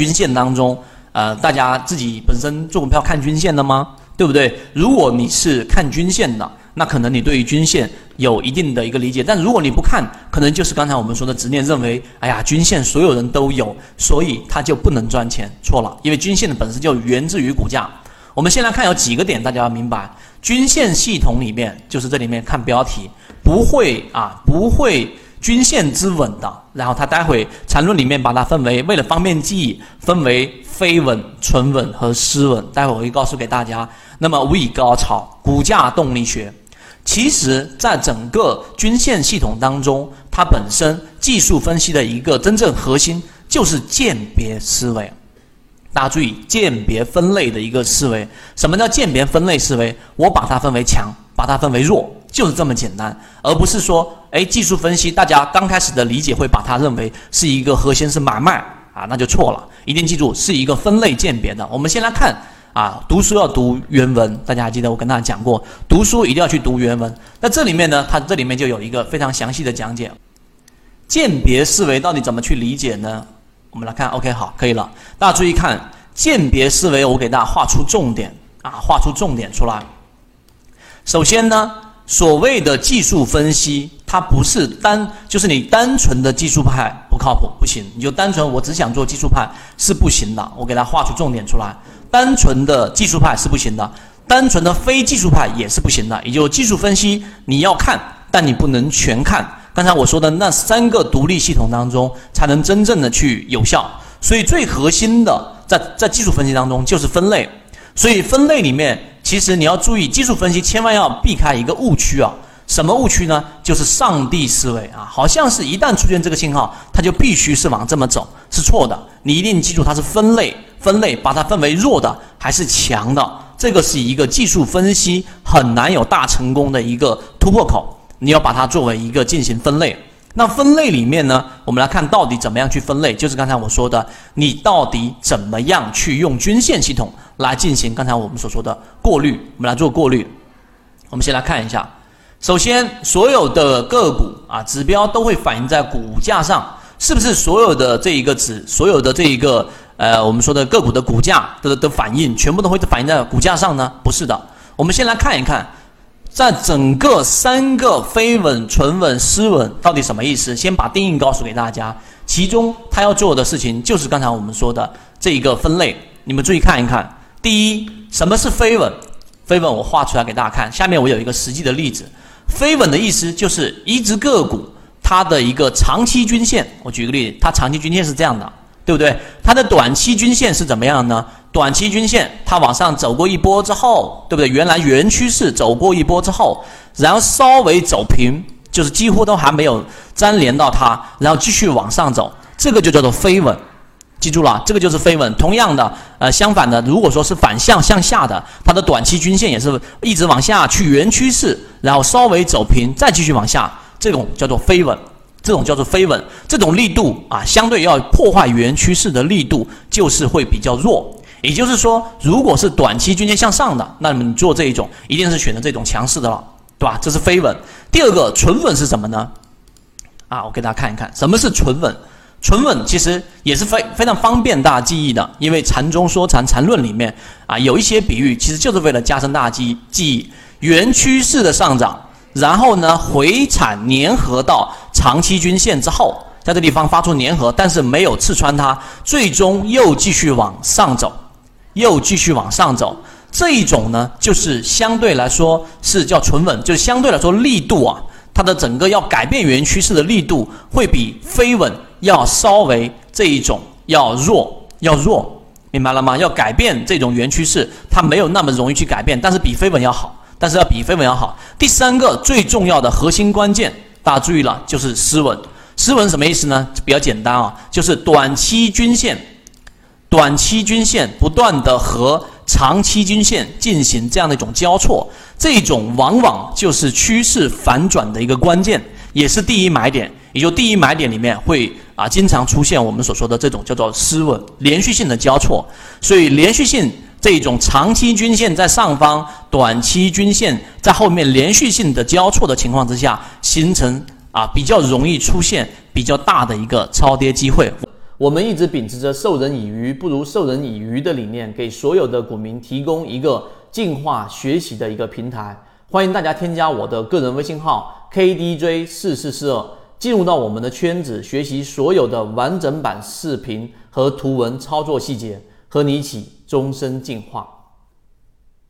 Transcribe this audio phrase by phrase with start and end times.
[0.00, 0.78] 均线当中，
[1.12, 3.86] 呃，大家自己本身做股票看均线的吗？
[4.16, 4.58] 对不对？
[4.72, 9.22] 如果你是看均线的，那可能你对于均线有一定的一个理解。
[9.22, 15.50] 但如果你不看，可能就是刚才我们说的执念，认为，哎呀，均线所有人都有，所以它就不能赚钱。
[15.62, 17.86] 错了，因为均线的本身就源自于股价。
[18.32, 20.10] 我们先来看有几个点，大家要明白，
[20.40, 23.10] 均线系统里面就是这里面看标题，
[23.44, 26.52] 不会啊，不会均线之稳的。
[26.72, 32.64] 然后它待会缠论里面把它分为，为了方便记忆，分为非稳、纯稳和失稳。
[32.72, 33.88] 待会我会告诉给大家。
[34.18, 36.52] 那么无以高潮，股价动力学，
[37.04, 45.10] 其实在整个均线系统当中，它本身技术分析的一个真正核心就是鉴别思维。
[45.92, 48.28] 大家注意，鉴别分类的一个思维。
[48.54, 49.96] 什么叫鉴别分类思维？
[50.14, 59.68] 我把它分为强，把它分为弱，就是这么简单，而不是说，哎，技术分析，大家刚开始的理解会把它认为是一个核心是买卖啊，那就错了。
[59.84, 61.66] 一定记住，是一个分类鉴别的。
[61.66, 62.36] 我们先来看
[62.72, 67.12] 啊，读书要读原文，大家还记得我跟大家讲过，读书一定要去读原文。
[67.40, 70.10] 那这里面呢，它这里面就有一个非常详细的讲解，
[71.08, 73.26] 鉴别思维到底怎么去理解呢？
[73.70, 74.88] 我们来看，OK，好，可以了。
[75.18, 75.80] 大家注意看，
[76.14, 79.82] 鉴别思维，我给大家画出重点啊，画出重点出来。
[81.04, 81.72] 首先呢，
[82.10, 87.84] 所谓的技术分析，它不是单，就是你单纯的技术派不靠谱，不行。
[87.94, 90.52] 你就单纯我只想做技术派是不行的。
[90.56, 91.72] 我给它画出重点出来，
[92.10, 93.88] 单纯的技术派是不行的，
[94.26, 96.20] 单纯的非技术派也是不行的。
[96.24, 99.48] 也就技术分析你要看，但你不能全看。
[99.72, 103.88] 刚才我说的那三个独立系统当中，才能真正的去有效。
[104.20, 107.48] 所以最核心的，在在技术分析当中就是分类。
[107.94, 108.98] 所以分类里面，
[109.30, 112.32] 其实你要注意，技术分析千万要避开一个误区啊。
[112.66, 113.44] 什么误区呢？
[113.62, 118.98] 就是上帝思维啊，好像是一旦出现这个信号，它就必须是往这么走，是错的。
[119.22, 123.24] 你一定记住，它是分类，分类把它分为弱的还是强的，
[123.56, 127.96] 这个是一个技术分析很难有大成功的一个突破口。
[128.18, 129.96] 你要把它作为一个进行分类，
[130.34, 140.26] 那分类里面呢，我们来看到底怎么样去分类，就是刚才我说的，你到底怎么样去用均线系统来进行刚才我们所说的过滤，我们来做过滤。
[141.08, 141.88] 我们先来看一下，
[142.38, 146.64] 首先所有的个股啊指标都会反映在股价上，
[146.98, 153.92] 是不是所有的这一个指，所有的这一个呃我们说的个股的股价的的反应，全部都会反映在股价上呢？
[154.04, 154.40] 不是的，
[154.76, 155.66] 我们先来看一看。
[156.32, 160.54] 在整个三个非稳、纯稳、失稳到底什么意思？
[160.54, 161.92] 先把定义告诉给大家。
[162.24, 165.96] 其中他要做的事情就是刚才我们说的这一个分类。
[166.22, 167.19] 你们注意看一看。
[167.42, 168.92] 第一，什么是飞稳？
[169.46, 170.70] 飞稳我画出来给大家看。
[170.70, 172.04] 下面我有一个实际的例子。
[172.46, 174.68] 飞稳的意思就是一只个股
[175.02, 176.68] 它的一个长期均线。
[176.82, 178.52] 我举个例子，它长期均线是这样的，
[178.84, 179.16] 对不对？
[179.42, 181.24] 它的短期均线是怎么样呢？
[181.50, 184.48] 短期均线它往上走过一波之后，对不对？
[184.48, 186.62] 原来原趋势走过一波之后，
[186.96, 189.82] 然后稍微走平，就是几乎都还没有
[190.14, 193.56] 粘连到它，然后继续往上走，这个就叫做飞稳。
[194.20, 195.34] 记住了，这个就是飞稳。
[195.34, 204.96] 同样的，呃，相反的，如果说是反向向下的，它的短期均线也是一直往下去原趋势，然后稍微走平，再继续往下，这种叫做飞稳，
[205.42, 206.22] 这种叫做飞稳。
[206.46, 211.10] 这种力度啊，相对要破坏原趋势的力度就是会比较弱。
[211.40, 216.44] 也就是说，如果是短期均线向上的，那么你做这一种一定是选择这种强势的了，
[216.78, 216.98] 对吧？
[217.00, 217.56] 这是飞稳。
[217.90, 219.30] 第二个纯稳是什么呢？
[220.28, 221.96] 啊，我给大家看一看，什么是纯稳？
[222.40, 227.14] 纯稳其实也是非非常方便大家记忆的，因为禅中说禅禅论里面
[227.46, 230.30] 啊有一些比喻，其实就是为了加深大家记记忆。
[230.60, 231.98] 原趋势的上涨，
[232.32, 241.12] 然后呢回踩粘合到长期均线之后，在这地方发出粘合，但是没有刺穿它，最终又继续往上走。
[241.74, 242.96] 又继续往上走，
[243.30, 248.02] 这一种呢，就是相对来说是叫纯稳，就是相对来说力度啊，
[248.34, 256.16] 它的整个要改变原趋势的力度会比飞稳要稍微这一种要弱，要弱，明白了吗？
[256.16, 261.38] 要改变这种原趋势，它没有那么容易去改变，但是比飞稳要好，但是要比飞稳要好。
[261.58, 265.38] 第三个最重要的核心关键，大家注意了，就是失稳。
[265.76, 266.68] 失稳什么意思呢？
[266.84, 269.16] 比较简单啊，就是短期均线。
[270.10, 275.08] 短期均线不断的和长期均线进行这样的一种交错，
[275.38, 278.82] 这种往往就是趋势反转的一个关键，
[279.12, 280.10] 也是第一买点。
[280.32, 285.66] 也就第一买点里面会啊经常出现我们所说的这种叫做失稳连续性的交错。
[286.00, 286.90] 所以连续性
[287.20, 297.72] 这种长期均线在上方，短期均线在后面连续性的交错的情况之下，形成啊比较容易出现比较大的一个超跌机会。
[298.16, 303.42] 我们一直秉持着授人以鱼不如授人以渔的理念，给所有的股民提供一个
[303.72, 305.58] 进化学习的一个平台。
[305.90, 309.66] 欢迎大家添加我的个人微信号 KDJ 四四四二，
[310.00, 315.38] 进入到我们的圈子，学习所有的完整版视频和图文操作细节，
[315.68, 317.59] 和你一起终身进化。